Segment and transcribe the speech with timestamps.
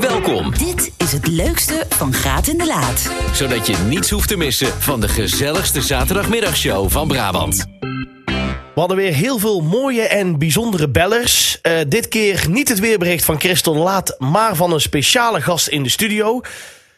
[0.00, 3.10] Welkom, Dit is het leukste van Graat in de Laat.
[3.32, 7.66] zodat je niets hoeft te missen van de gezelligste zaterdagmiddagshow van Brabant.
[8.74, 11.60] We hadden weer heel veel mooie en bijzondere bellers.
[11.60, 15.82] Eh, dit keer niet het weerbericht van Christel Laat, maar van een speciale gast in
[15.82, 16.40] de studio.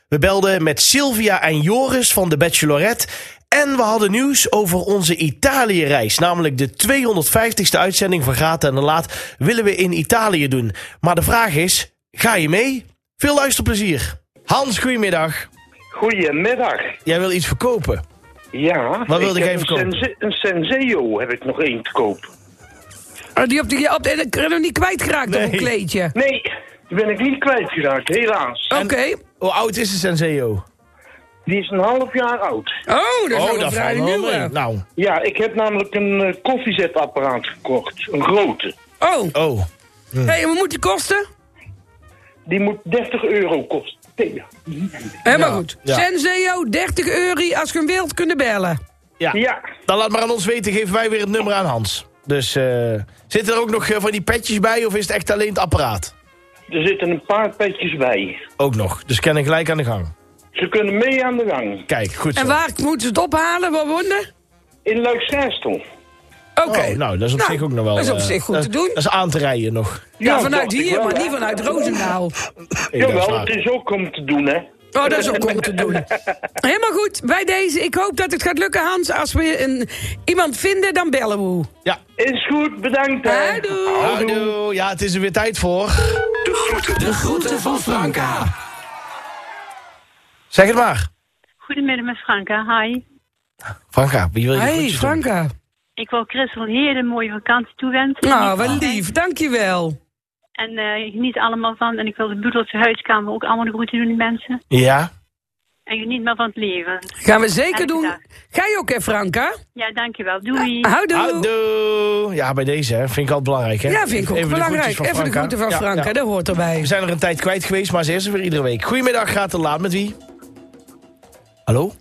[0.08, 3.06] We belden met Sylvia en Joris van de Bachelorette.
[3.48, 6.18] En we hadden nieuws over onze Italië-reis.
[6.18, 10.72] Namelijk de 250ste uitzending van Graat en de Laat willen we in Italië doen.
[11.00, 12.84] Maar de vraag is, ga je mee?
[13.16, 14.18] Veel luisterplezier.
[14.44, 15.48] Hans, goedemiddag.
[15.92, 16.80] Goedemiddag.
[17.04, 18.04] Jij wil iets verkopen?
[18.50, 19.92] Ja, Wat wilde heb even een, kopen?
[19.92, 22.28] Sense- een Senseo heb ik nog één te koop.
[23.34, 25.42] Oh, die op de, op heb hem niet kwijtgeraakt op Nee.
[25.52, 26.10] een kleedje.
[26.12, 26.42] Nee,
[26.88, 28.72] die ben ik niet kwijtgeraakt, helaas.
[28.82, 29.14] Oké.
[29.38, 30.62] Hoe oud is de Senseo?
[31.44, 32.72] Die is een half jaar oud.
[32.86, 34.48] Oh, dat is een dat vrij.
[34.52, 38.08] Nou, Ja, ik heb namelijk een eh, koffiezetapparaat gekocht.
[38.12, 38.74] Een grote.
[38.98, 39.60] Oh, oh.
[40.14, 41.26] hey, en wat moet die kosten?
[42.48, 43.98] Die moet 30 euro kosten.
[44.16, 44.42] Nee,
[45.22, 45.76] Helemaal goed.
[45.82, 45.94] ja.
[45.98, 47.54] Senseo, 30 euro.
[47.54, 48.78] Als je hem wilt, kunnen bellen.
[49.16, 49.30] Ja.
[49.34, 52.06] Ja, Dan laat maar aan ons weten, geven wij weer het nummer aan Hans.
[52.24, 52.94] Dus eh,
[53.26, 55.58] zitten er ook nog eh, van die petjes bij of is het echt alleen het
[55.58, 56.14] apparaat?
[56.68, 58.38] er zitten een paar petjes bij.
[58.56, 60.06] Ook nog, dus kennen gelijk aan de gang.
[60.52, 61.86] Ze kunnen mee aan de gang.
[61.86, 62.40] Kijk, goed zo.
[62.40, 63.72] En waar moeten ze het ophalen?
[63.72, 64.32] Waar wonen?
[64.82, 65.82] In Luiksgerstel.
[66.66, 66.78] Oké.
[66.78, 67.94] Oh, nou, dat is op Nou, zich ook nog wel...
[67.94, 68.88] dat is op eh, zich goed te doen.
[68.88, 70.06] Dat is aan te rijden nog.
[70.18, 71.22] Ja, Ja, vanuit hier, wel, maar hè?
[71.22, 72.20] niet vanuit Roosendaal.
[72.20, 74.56] Nee, dat is Jawel, het is ook om te doen, hè.
[74.92, 75.92] Oh, dat is ook om te doen.
[76.68, 77.20] Helemaal goed.
[77.24, 79.10] Bij deze, ik hoop dat het gaat lukken, Hans.
[79.10, 79.88] Als we een,
[80.24, 81.64] iemand vinden, dan bellen we.
[81.82, 81.98] Ja.
[82.16, 83.48] Is goed, bedankt, hè.
[83.50, 83.98] Houdoe.
[84.02, 84.74] Houdoe.
[84.74, 85.86] Ja, het is er weer tijd voor.
[86.98, 88.54] De groeten van Franka.
[90.48, 91.08] Zeg het maar.
[91.56, 93.02] Goedemiddag met Franka, hi.
[93.90, 95.50] Franka, wie wil je Hey, groetjes doen?
[95.98, 98.28] Ik wil Christel een hele mooie vakantie toewensen.
[98.28, 99.12] Nou, wat lief.
[99.12, 100.06] Dankjewel.
[100.52, 101.98] En eh geniet allemaal van.
[101.98, 104.62] En ik wil de Boedeltse huiskamer ook allemaal de groeten doen, die mensen.
[104.68, 105.10] Ja.
[105.84, 106.98] En geniet maar van het leven.
[107.06, 108.02] Gaan we zeker doen.
[108.02, 108.18] dag.
[108.50, 109.54] Ga je ook, hè, Franka?
[109.72, 110.40] Ja, dankjewel.
[110.40, 110.80] Doei.
[110.80, 111.16] Houdoe.
[111.16, 112.34] Houdoe.
[112.34, 113.08] Ja, bij deze hè.
[113.08, 113.82] vind ik altijd belangrijk.
[113.82, 113.90] Hè?
[113.90, 114.94] Ja, vind ik ook Even de belangrijk.
[114.96, 116.12] van Even de groeten van Ja, Franka, ja.
[116.12, 116.80] dat hoort erbij.
[116.80, 118.82] We zijn er een tijd kwijt geweest, maar ze is er weer iedere week.
[118.82, 120.16] Goedemiddag, gaat te laat met wie?
[121.64, 121.92] Hallo?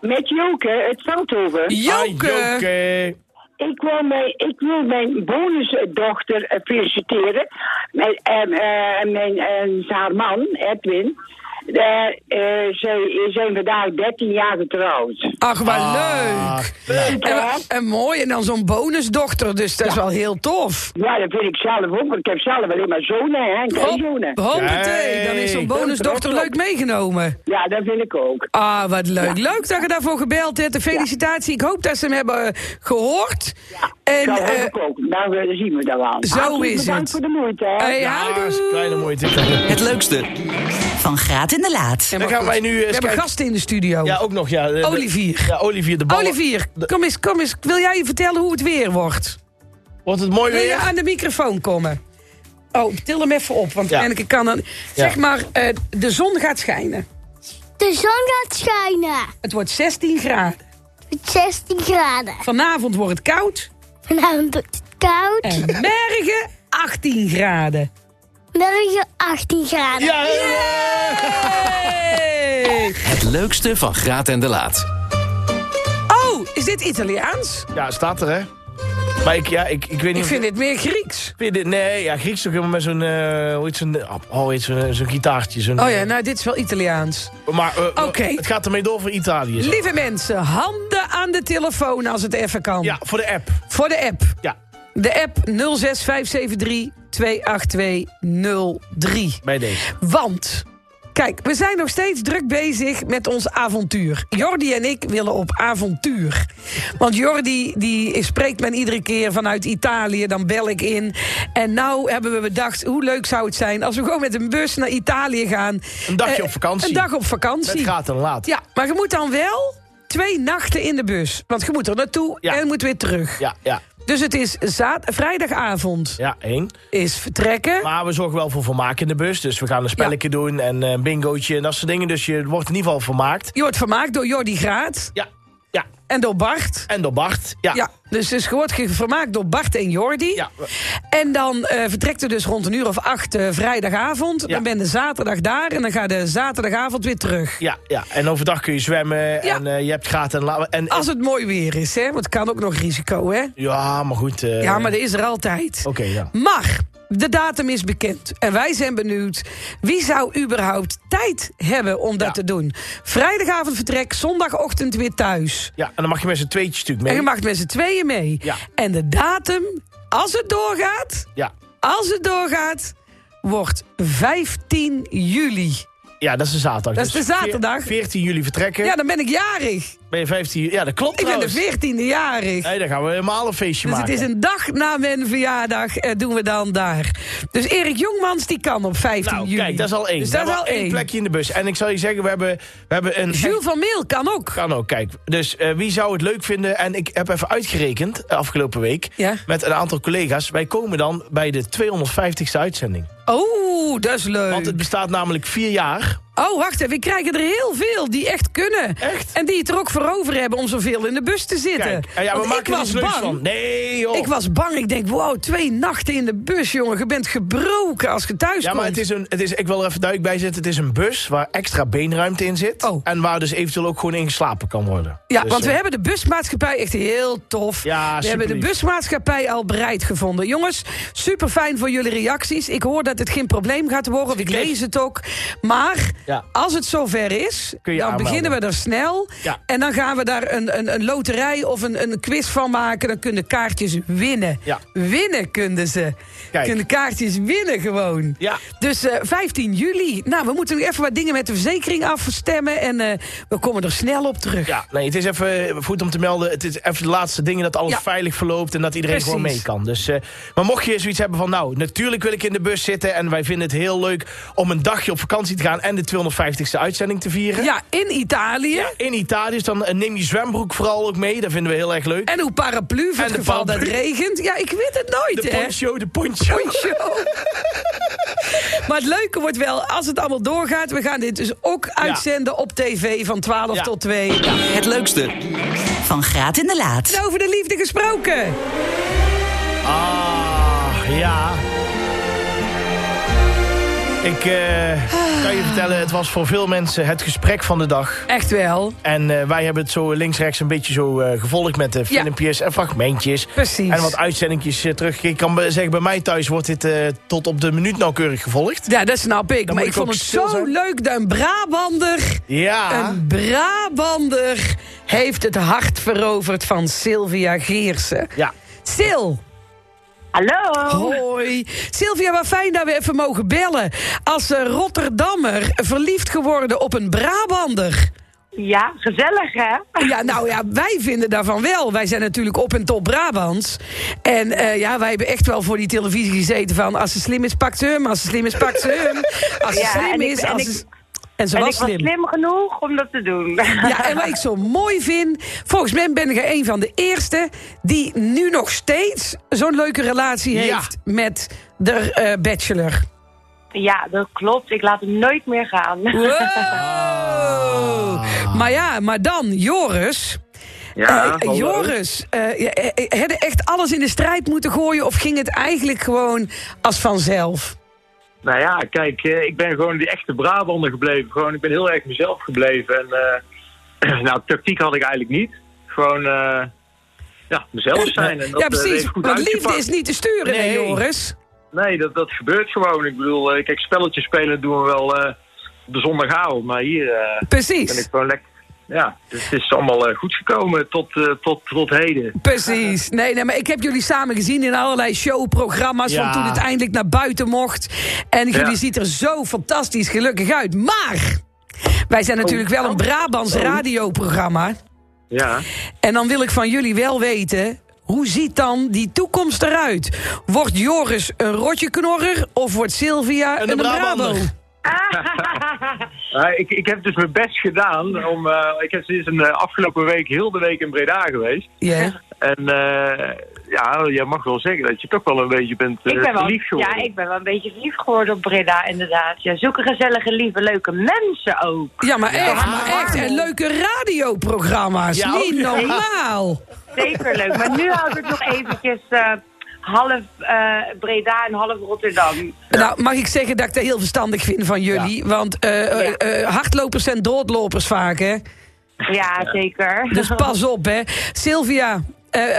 [0.00, 1.74] Met Joke, het Veldhoven.
[1.74, 2.32] Joke.
[2.32, 3.16] Ah, Joke.
[3.56, 7.46] Ik wil mijn, ik wil mijn bonusdochter eh, feliciteren.
[7.92, 11.18] Mijn, eh, mijn, en haar man, Edwin.
[11.66, 15.34] Eh, eh, zij zijn vandaag 13 jaar getrouwd.
[15.38, 16.72] Ach, wat Ah, leuk.
[16.86, 17.30] Leuk, hè?
[17.34, 20.90] En, en mooi, en dan zo'n bonusdochter, dus dat is wel heel tof.
[20.94, 23.68] Ja, dat vind ik zelf ook, want ik heb zelf alleen maar zonen hè, en
[23.68, 24.40] kleinzonen.
[24.40, 27.40] Hoppatee, dan is zo'n bonusdochter leuk meegenomen.
[27.44, 28.48] Ja, dat vind ik ook.
[28.50, 29.38] Ah, wat leuk.
[29.38, 30.74] Leuk dat je daarvoor gebeld hebt.
[30.74, 31.52] Een felicitatie.
[31.52, 33.52] Ik hoop dat ze hem hebben eh, gehoord.
[34.06, 34.98] En, Zo hoop eh, ik ook.
[34.98, 36.16] Nou, eh, zien we dat wel.
[36.20, 37.10] zo Hartelijk is bedankt het.
[37.10, 37.84] voor de moeite, hè.
[37.84, 38.26] hey, Ja,
[38.70, 39.26] kleine moeite.
[39.26, 40.24] Het leukste
[40.98, 42.10] Van Graat in de Laat.
[42.10, 43.20] Dan gaan wij nu We eens hebben kijken.
[43.22, 44.04] gasten in de studio.
[44.04, 44.68] Ja, ook nog, ja.
[44.82, 45.44] Olivier.
[45.48, 46.18] Ja, Olivier de Bal.
[46.18, 47.54] Olivier, kom eens, kom eens.
[47.60, 49.38] Wil jij je vertellen hoe het weer wordt?
[50.04, 50.76] Wordt het mooi Wil je weer?
[50.76, 52.00] aan de microfoon komen?
[52.72, 54.02] Oh, til hem even op, want Ja.
[54.02, 54.60] Enneke kan dan...
[54.94, 57.06] Zeg maar, eh, de zon gaat schijnen.
[57.76, 59.16] De zon gaat schijnen.
[59.40, 60.58] Het wordt 16 graden.
[61.10, 62.34] Met 16 graden.
[62.42, 63.70] Vanavond wordt het koud.
[64.06, 65.40] Vanavond wordt het koud.
[65.40, 67.90] En morgen 18 graden.
[68.52, 70.06] Morgen 18 graden.
[70.06, 70.24] Ja!
[72.98, 74.86] Het leukste van Graat en de Laat.
[76.08, 77.64] Oh, is dit Italiaans?
[77.74, 78.44] ja, staat er, hè?
[79.26, 81.32] Maar ik, ja, ik, ik weet niet Ik vind dit meer Grieks.
[81.36, 83.96] Vind dit- nee, ja, Grieks toch helemaal met zo'n, eh hoe heet zo'n,
[84.30, 85.60] oh, heet zo'n, zo'n gitaartje.
[85.60, 87.30] Zo'n, Oh ja, nou, dit is wel Italiaans.
[87.50, 88.22] Maar Oké.
[88.24, 89.68] het gaat ermee door voor Italië.
[89.68, 92.82] Lieve mensen, handen aan de telefoon als het even kan.
[92.82, 93.48] Ja, voor de app.
[93.68, 94.22] Voor de app.
[94.40, 94.56] Ja,
[94.94, 99.38] De app 06573 28203.
[99.44, 99.84] bij deze.
[100.00, 100.62] Want,
[101.16, 104.24] kijk, we zijn nog steeds druk bezig met ons avontuur.
[104.28, 106.46] Jordi en ik willen op avontuur.
[106.98, 111.14] Want Jordi, die spreekt men iedere keer vanuit Italië, dan bel ik in.
[111.52, 113.82] En nou hebben we bedacht, hoe leuk zou het zijn...
[113.82, 115.78] als we gewoon met een bus naar Italië gaan.
[116.08, 116.88] Een dagje Eh, op vakantie.
[116.88, 117.74] Een dag op vakantie.
[117.74, 118.46] Met gaat en laat.
[118.46, 119.74] Ja, maar je moet dan wel
[120.06, 121.42] twee nachten in de bus.
[121.46, 122.56] Want je moet er naartoe Ja.
[122.60, 123.38] en moet weer terug.
[123.38, 124.56] Ja, ja, Dus het is
[125.04, 126.68] vrijdagavond ja, één.
[126.90, 127.82] is vertrekken.
[127.82, 129.40] Maar we zorgen wel voor vermaak in de bus.
[129.40, 132.08] Dus we gaan een spelletje doen en eh, een bingootje en dat soort dingen.
[132.08, 133.50] Dus je wordt in ieder geval vermaakt.
[133.52, 135.28] Je wordt vermaakt door Jordi Graat Ja,
[135.76, 135.84] ja.
[136.06, 136.84] en door Bart.
[136.86, 137.54] En door Bart.
[137.60, 137.72] Ja.
[137.74, 140.34] Ja, dus het wordt ge- vermaakt door Bart en Jordi.
[140.34, 140.50] Ja.
[141.10, 144.40] En dan eh, vertrekt er dus rond een uur of acht eh, vrijdagavond.
[144.40, 144.46] Ja.
[144.46, 147.58] Dan ben je zaterdag daar en dan ga je zaterdagavond weer terug.
[147.58, 149.40] Ja, ja, en overdag kun je zwemmen Ja.
[149.54, 152.02] en eh, je hebt gaat en en, Als het mooi weer is, hè?
[152.04, 153.42] Want het kan ook nog risico, hè?
[153.54, 154.40] Ja, maar goed.
[154.40, 155.82] Ja, maar dat is er altijd.
[155.86, 156.28] Oké, ja.
[156.32, 156.78] Maar
[157.08, 158.32] de datum is bekend.
[158.38, 159.42] En wij zijn benieuwd,
[159.80, 162.32] wie zou überhaupt tijd hebben om dat Ja.
[162.32, 162.72] te doen?
[163.02, 165.72] Vrijdagavond vertrek, zondagochtend weer thuis.
[165.76, 167.24] Ja, en dan mag je met z'n tweetjes natuurlijk En mee.
[167.24, 168.38] je mag met z'n tweeën mee.
[168.42, 168.54] Ja.
[168.74, 169.62] En de datum,
[170.08, 171.52] als het doorgaat, Ja.
[171.80, 172.92] als het doorgaat,
[173.40, 175.72] wordt 15 juli.
[176.18, 176.94] ja, dat is de zaterdag.
[176.94, 177.82] Dat is Dus de zaterdag.
[177.82, 178.84] veer- 14 juli vertrekken.
[178.84, 179.94] Ja, dan ben ik jarig.
[180.16, 180.74] Ben je 15 juli?
[180.74, 181.76] Ja, dat klopt Ik ben de trouwens.
[181.76, 182.64] 14e jarig.
[182.64, 184.12] Nee, dan gaan we helemaal een feestje Dus maken.
[184.12, 187.10] het is een dag na mijn verjaardag eh, doen we dan daar.
[187.50, 189.60] Dus Erik Jongmans die kan op 15 Nou, juli.
[189.62, 190.18] kijk, dat is al één.
[190.18, 190.88] Dus dat is al één één.
[190.90, 191.50] plekje in de bus.
[191.50, 192.58] En ik zal je zeggen, we hebben,
[192.88, 193.30] we hebben een...
[193.30, 194.50] Jules van Meel kan ook.
[194.54, 195.10] Kan ook, kijk.
[195.24, 196.78] Dus eh, wie zou het leuk vinden?
[196.78, 199.08] En ik heb even uitgerekend, eh, afgelopen week...
[199.14, 199.34] Ja.
[199.46, 200.50] met een aantal collega's.
[200.50, 203.04] Wij komen dan bij de 250ste uitzending.
[203.24, 204.50] Oh, dat is leuk.
[204.50, 206.18] Want het bestaat namelijk vier jaar.
[206.38, 206.88] Oh, wacht even.
[206.88, 208.96] We krijgen er heel veel die echt kunnen.
[209.00, 209.32] Echt?
[209.32, 212.04] En die het er ook voor over hebben om zoveel in de bus te zitten.
[212.14, 213.22] Kijk, ja, we maken ik was leuks bang.
[213.24, 213.42] van.
[213.42, 214.16] Nee, joh.
[214.16, 214.74] Ik was bang.
[214.74, 216.98] Ik denk, wow, twee nachten in de bus, jongen.
[216.98, 218.80] Je bent gebroken als je thuis Ja, komt.
[218.82, 220.62] maar het is een, het is, ik wil er even duidelijk bij zetten.
[220.62, 222.84] Het is een bus waar extra beenruimte in zit.
[222.84, 223.00] Oh.
[223.04, 225.20] En waar dus eventueel ook gewoon in geslapen kan worden.
[225.26, 227.84] Ja, Dus, want we eh, hebben de busmaatschappij echt heel tof.
[227.84, 230.46] Ja, we hebben de busmaatschappij al bereid gevonden.
[230.46, 232.68] Jongens, super fijn voor jullie reacties.
[232.68, 234.38] Ik hoor dat het geen probleem gaat worden.
[234.38, 235.20] Ik lees het ook.
[235.60, 236.44] Maar Ja.
[236.52, 238.24] als het zover is, dan aanmelden.
[238.24, 239.28] beginnen we er snel.
[239.42, 239.58] Ja.
[239.66, 243.08] En dan gaan we daar een, een, een loterij of een, een quiz van maken.
[243.08, 244.60] Dan kunnen kaartjes winnen.
[244.62, 244.80] Ja.
[244.92, 246.12] Winnen kunnen ze.
[246.50, 246.66] Kijk.
[246.66, 248.34] Kunnen kaartjes winnen gewoon.
[248.38, 248.56] Ja.
[248.78, 250.22] Dus eh, 15 juli.
[250.24, 252.80] Nou, we moeten nog even wat dingen met de verzekering afstemmen.
[252.80, 253.18] En eh,
[253.48, 254.66] we komen er snel op terug.
[254.66, 256.50] Ja, nee, het is even goed om te melden.
[256.50, 259.34] Het is even de laatste dingen dat alles veilig verloopt en dat iedereen Precies.
[259.34, 259.84] gewoon mee kan.
[259.84, 260.20] Dus, eh,
[260.54, 263.30] maar mocht je zoiets hebben van, nou, natuurlijk wil ik in de bus zitten en
[263.30, 266.78] wij vinden het heel leuk om een dagje op vakantie te gaan en de 250ste
[266.78, 267.64] uitzending te vieren.
[267.64, 268.82] Ja, in Italië.
[268.96, 271.40] In Italië, dus dan eh, neem je zwembroek vooral ook mee.
[271.40, 272.28] Dat vinden we heel erg leuk.
[272.28, 274.38] En uw paraplu voor En het de geval dat het regent.
[274.38, 275.62] Ja, ik weet het nooit, de hè.
[275.62, 276.56] poncho, de poncho.
[276.56, 276.94] Poncho.
[278.88, 280.90] maar het leuke wordt wel, als het allemaal doorgaat...
[280.90, 283.82] we gaan dit dus ook uitzenden op tv van 12 Ja.
[283.82, 284.32] tot 2.
[284.48, 285.30] Het leukste.
[286.04, 287.10] Van Graat in de Laat.
[287.10, 288.54] En over de liefde gesproken.
[289.84, 291.52] Ah, ja.
[294.26, 298.24] Ik eh, kan je vertellen, het was voor veel mensen het gesprek van de dag.
[298.26, 298.92] Echt wel.
[299.02, 302.22] En eh, wij hebben het zo links-rechts een beetje zo eh, gevolgd met de Ja.
[302.22, 303.46] filmpjes en fragmentjes.
[303.46, 303.90] Precies.
[303.90, 305.22] En wat uitzendingjes terug.
[305.22, 308.90] Ik kan zeggen, bij mij thuis wordt dit tot op de minuut nauwkeurig gevolgd.
[308.90, 309.66] Ja, dat snap ik.
[309.66, 310.70] Dan maar ik vond het zo zijn.
[310.72, 312.20] leuk dat een Brabander...
[312.46, 313.08] Ja.
[313.08, 314.74] Een Brabander
[315.06, 318.26] heeft het hart veroverd van Sylvia Geersen.
[318.36, 318.52] Ja.
[318.94, 319.24] Sil,
[320.36, 320.88] Hallo.
[320.88, 321.66] Hoi.
[321.90, 323.90] Sylvia, wat fijn dat we even mogen bellen.
[324.24, 328.08] Als eh, Rotterdammer verliefd geworden op een Brabander.
[328.50, 329.76] Ja, gezellig hè?
[330.06, 331.92] Ja, nou ja, wij vinden daarvan wel.
[331.92, 333.76] Wij zijn natuurlijk op en top Brabants.
[334.22, 336.94] En eh, ja, wij hebben echt wel voor die televisie gezeten van...
[336.94, 338.06] als ze slim is, pakt ze hem.
[338.06, 339.16] Als ze slim is, pakt ze hem.
[339.66, 340.44] Als ze Ja, slim ik- is...
[340.44, 340.84] als ze-
[341.36, 342.26] en ze en was ik was slim.
[342.26, 343.54] genoeg om dat te doen.
[343.88, 345.44] Ja, en wat ik zo mooi vind...
[345.66, 347.48] volgens mij ben je een van de eerste...
[347.82, 350.60] die nu nog steeds zo'n leuke relatie Ja.
[350.60, 350.96] heeft...
[351.04, 351.48] met
[351.78, 353.00] de eh, bachelor.
[353.72, 354.70] Ja, dat klopt.
[354.70, 356.00] Ik laat hem nooit meer gaan.
[356.02, 356.16] Wow.
[358.56, 360.38] Maar ja, maar dan, Joris...
[360.94, 361.56] Ja, Eh.
[361.56, 365.06] Joris, eh, je- eh, eh, had je echt alles in de strijd moeten gooien...
[365.06, 366.48] of ging het eigenlijk gewoon
[366.80, 367.76] als vanzelf?
[368.46, 371.30] Nou ja, kijk, eh, ik ben gewoon die echte Brabander gebleven.
[371.30, 372.98] Gewoon, ik ben heel erg mezelf gebleven.
[372.98, 373.06] En
[373.98, 375.54] eh, nou, tactiek had ik eigenlijk niet.
[375.86, 376.64] Gewoon, eh,
[377.48, 378.40] ja, mezelf zijn.
[378.40, 379.06] En dat, ja, precies.
[379.06, 380.72] goed Want liefde is niet te sturen, hè, Nee.
[380.72, 381.34] Joris?
[381.70, 383.06] Nee, dat, dat gebeurt gewoon.
[383.06, 385.32] Ik bedoel, kijk, spelletjes spelen doen we wel eh,
[385.86, 386.64] op de zondagavond.
[386.64, 387.06] Maar hier
[387.48, 387.58] ben
[387.98, 388.48] ik gewoon lekker...
[388.86, 392.32] Ja, dus het is allemaal eh, goed gekomen tot, eh, tot, tot heden.
[392.42, 393.08] Precies.
[393.08, 396.12] Nee, nee, maar ik heb jullie samen gezien in allerlei showprogramma's...
[396.12, 396.22] Ja.
[396.22, 397.94] van toen het eindelijk naar buiten mocht.
[398.30, 398.58] En Ja.
[398.58, 400.74] jullie ziet er zo fantastisch gelukkig uit.
[400.74, 401.36] Maar
[402.08, 404.72] wij zijn natuurlijk wel een Brabants radioprogramma.
[405.28, 405.58] Ja.
[406.00, 407.78] En dan wil ik van jullie wel weten...
[408.06, 410.18] Hoe ziet dan die toekomst eruit?
[410.46, 413.76] Wordt Joris een rotjeknorrer of wordt Sylvia En een, een.
[413.76, 414.34] Brabo?
[416.30, 418.26] Ja, ik, ik heb dus mijn best gedaan.
[418.26, 421.68] Om, eh, ik heb sinds een eh, afgelopen week heel de week in Breda geweest.
[421.78, 422.20] Ja.
[422.38, 423.36] En eh,
[423.68, 426.42] ja, je mag wel zeggen dat je toch wel een beetje bent ik ben wel,
[426.42, 426.96] verliefd geworden.
[426.96, 429.42] ja, ik ben wel een beetje verliefd geworden op Breda, inderdaad.
[429.42, 431.88] Ja, zulke gezellige, lieve, leuke mensen ook.
[431.98, 433.14] Ja, maar echt, maar echt.
[433.14, 435.18] En leuke radioprogramma's.
[435.18, 435.74] Ja, Niet ja.
[435.74, 436.60] normaal.
[436.96, 437.56] Zeker leuk.
[437.56, 439.32] Maar nu houdt het nog eventjes eh,
[439.86, 442.54] half eh, Breda en half Rotterdam.
[442.70, 445.24] Nou, mag ik zeggen dat ik dat heel verstandig vind van jullie?
[445.24, 446.50] Want eh, eh, Ja.
[446.50, 448.36] hardlopers zijn doodlopers vaak, hè?
[448.96, 450.08] Ja, zeker.
[450.12, 451.00] Dus pas op, hè.
[451.32, 452.02] Sylvia,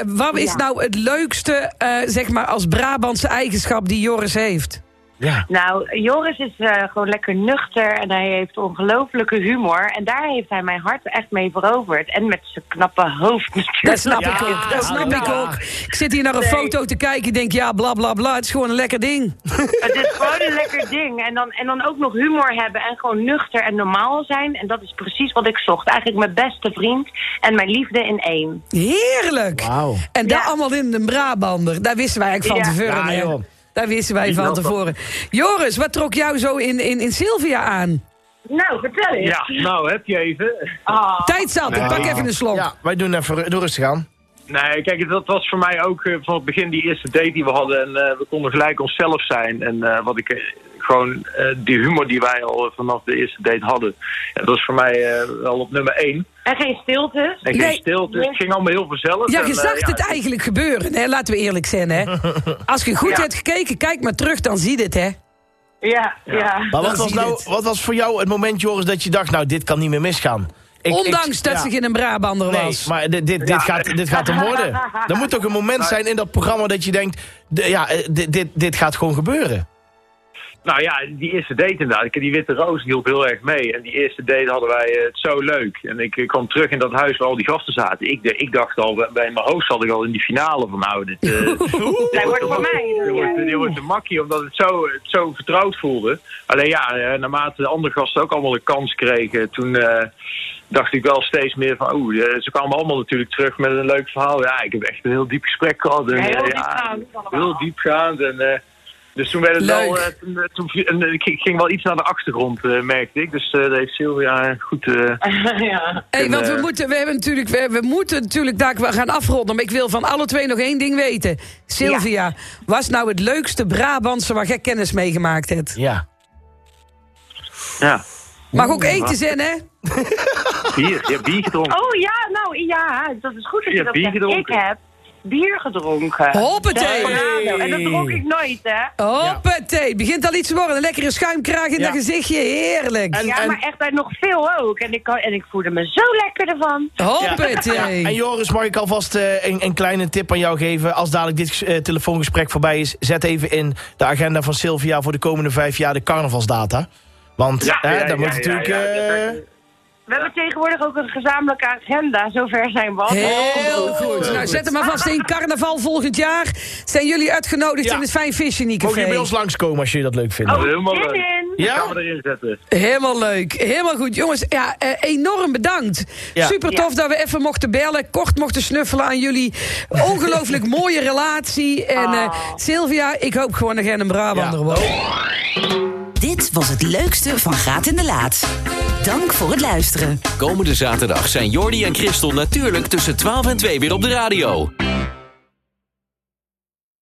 [0.06, 1.74] wat is nou het leukste,
[2.06, 4.82] zeg maar, als Brabantse eigenschap die Joris heeft?
[5.20, 5.46] Ja.
[5.48, 9.86] Nou, Joris is eh, gewoon lekker nuchter en hij heeft ongelofelijke humor.
[9.96, 12.12] En daar heeft hij mijn hart echt mee veroverd.
[12.14, 13.86] En met zijn knappe hoofd natuurlijk.
[13.86, 14.70] Dat snap Ja, ik ook.
[14.72, 15.18] Dat snap ja.
[15.18, 15.54] ik ook.
[15.88, 16.50] Ik zit hier naar een Nee.
[16.50, 17.28] foto te kijken.
[17.28, 18.36] Ik denk, ja, bla bla bla.
[18.36, 19.34] Het is gewoon een lekker ding.
[19.86, 21.26] Het is gewoon een lekker ding.
[21.28, 24.54] En dan, en dan ook nog humor hebben en gewoon nuchter en normaal zijn.
[24.56, 25.88] En dat is precies wat ik zocht.
[25.90, 27.10] Eigenlijk mijn beste vriend
[27.40, 28.64] en mijn liefde in één.
[28.70, 29.62] Heerlijk.
[29.62, 29.96] Wauw.
[30.12, 30.44] En dat Ja.
[30.46, 31.82] allemaal in een Brabander.
[31.82, 32.78] Daar wisten wij eigenlijk van Ja.
[32.80, 33.12] tevoren.
[33.14, 33.44] Ja, joh.
[33.78, 34.54] Daar wisten wij van.
[34.54, 34.96] tevoren.
[35.30, 38.04] Joris, wat trok jou zo in, in, in Sylvia aan?
[38.48, 39.30] Nou, vertel eens.
[39.30, 40.70] Ja, nou heb je even.
[40.84, 41.26] Ah.
[41.26, 41.76] Tijd zat.
[41.76, 42.56] Ik pak even een slok.
[42.56, 44.08] Ja, wij doen even doe rustig aan.
[44.48, 47.44] Nee, kijk, dat was voor mij ook eh, van het begin die eerste date die
[47.44, 47.82] we hadden.
[47.82, 49.62] En eh, we konden gelijk onszelf zijn.
[49.62, 53.66] En eh, wat ik gewoon, eh, die humor die wij al vanaf de eerste date
[53.66, 53.96] hadden.
[54.34, 56.26] Ja, dat was voor mij eh, wel op nummer één.
[56.44, 57.42] En geen stiltes.
[57.42, 57.74] En geen Nee.
[57.78, 58.18] stilte.
[58.18, 59.32] Het ging allemaal heel vanzelf.
[59.32, 61.08] Ja, En, je zag ja, het eigenlijk gebeuren, hè?
[61.08, 61.90] laten we eerlijk zijn.
[61.90, 62.06] Hè?
[62.66, 63.22] Als je goed Ja.
[63.22, 64.94] hebt gekeken, kijk maar terug, dan zie je het.
[64.94, 65.10] Hè?
[65.80, 66.60] Ja, ja.
[66.72, 69.46] Maar wat was, nou, wat was voor jou het moment, Joris, dat je dacht, nou,
[69.46, 70.48] dit kan niet meer misgaan?
[70.82, 71.62] Ik- ik- Ondanks dat ja.
[71.62, 72.86] ze geen een Brabander Nee, was.
[72.86, 74.82] maar dit, dit, dit, gaat, dit gaat hem worden.
[75.08, 77.22] Er moet toch een moment zijn in dat programma dat je denkt...
[77.48, 79.68] de- ja, eh, dit, dit, dit gaat gewoon gebeuren.
[80.64, 82.14] Nou ja, die eerste date inderdaad.
[82.14, 83.74] Die witte roos hielp heel erg mee.
[83.74, 85.80] En die eerste date hadden wij eh, het zo leuk.
[85.82, 88.12] En ik eh, kwam terug in dat huis waar al die gasten zaten.
[88.12, 91.06] Ik, ik dacht al, bij mijn hoofd zat ik al in die finale van nou,
[91.06, 93.02] dit, eh, wordt voor mij.
[93.04, 96.20] dit, wordt, dit wordt een makkie, omdat het zo, het zo vertrouwd voelde.
[96.46, 100.06] Alleen ja, eh, naarmate de andere gasten ook allemaal een kans kregen, toen eh,
[100.68, 103.86] dacht ik wel steeds meer van, oeh, eh, ze kwamen allemaal natuurlijk terug met een
[103.86, 104.44] leuk verhaal.
[104.44, 106.12] Ja, ik heb echt een heel diep gesprek gehad.
[106.12, 107.04] En, Heel eh, diepgaand.
[107.30, 108.22] Heel diepgaand.
[108.22, 108.60] En, eh,
[109.18, 109.78] dus toen werd het Leuk.
[109.78, 113.22] wel, eh, toen, eh, toen, eh, ik ging- wel iets naar de achtergrond, eh, merkte
[113.22, 113.32] ik.
[113.32, 114.86] Dus eh dat heeft Sylvia goed...
[114.88, 116.06] eh, ja.
[116.12, 119.56] Hey, want we moeten, we, hebben natuurlijk, we, we moeten natuurlijk daar we gaan afronden.
[119.56, 121.38] Maar ik wil van alle twee nog één ding weten.
[121.66, 122.34] Sylvia,
[122.66, 125.74] was nou het leukste Brabantse waar jij kennis mee gemaakt hebt?
[125.76, 126.08] Ja.
[127.80, 128.04] ja,
[128.52, 129.52] Mag ook eten zijn, hè?
[130.76, 130.88] bier.
[130.88, 131.82] Je hebt bier gedronken.
[131.84, 134.16] Oh ja, nou ja, dat is goed dat je Je dat hebt bier zegt.
[134.16, 134.68] Ik gedronken.
[134.68, 134.78] heb
[135.28, 136.38] bier gedronken.
[136.38, 137.06] Hoppatee.
[137.60, 139.04] En dat dronk ik nooit, hè.
[139.06, 140.76] Hoppatee, het begint al iets te worden.
[140.76, 141.86] Een lekkere schuimkraag in Ja.
[141.86, 143.16] dat gezichtje, heerlijk.
[143.16, 144.80] En- Ja, maar echt uit nog veel ook.
[144.80, 146.90] En ik, kan- en ik voelde me zo lekker ervan.
[146.96, 148.06] Hoppatee.
[148.06, 150.96] En Joris, mag ik alvast eh, een, een kleine tip aan jou geven?
[150.96, 152.96] Als dadelijk dit eh, telefoongesprek voorbij is...
[153.00, 156.88] zet even in de agenda van Sylvia voor de komende vijf jaar de carnavalsdata.
[157.36, 158.68] Want Ja, hè, ja, dat ja, moet ja, natuurlijk...
[158.68, 159.30] ja, eh.
[160.08, 162.30] We hebben tegenwoordig ook een gezamenlijke agenda.
[162.34, 163.14] Zover zijn we al.
[163.14, 164.34] Heel goed.
[164.34, 165.26] Nou, zet hem maar vast in.
[165.26, 166.46] Carnaval volgend jaar.
[166.86, 167.94] Zijn jullie uitgenodigd Ja.
[167.96, 170.56] in het Fijn Visje Mogen je bij ons langskomen als jullie dat leuk vinden?
[170.56, 171.12] Oh, Helemaal leuk.
[171.16, 171.54] in.
[171.56, 171.76] Ja?
[171.76, 172.60] Gaan we erin zetten.
[172.68, 173.54] Helemaal leuk.
[173.54, 174.16] Helemaal goed.
[174.16, 176.04] Jongens, ja, eh, enorm bedankt.
[176.34, 176.48] Ja.
[176.48, 178.10] Super tof dat we even mochten bellen.
[178.10, 179.54] Kort mochten snuffelen aan jullie.
[179.90, 181.86] Ongelooflijk mooie relatie.
[181.86, 184.66] En eh, Sylvia, ik hoop gewoon dat jij een Brabander Ja.
[184.66, 184.82] wordt.
[186.20, 188.48] Dit was het leukste van Graat in de Laat.
[189.08, 190.22] Dank voor het luisteren.
[190.38, 194.70] Komende zaterdag zijn Jordi en Christel natuurlijk tussen 12 en 2 weer op de radio.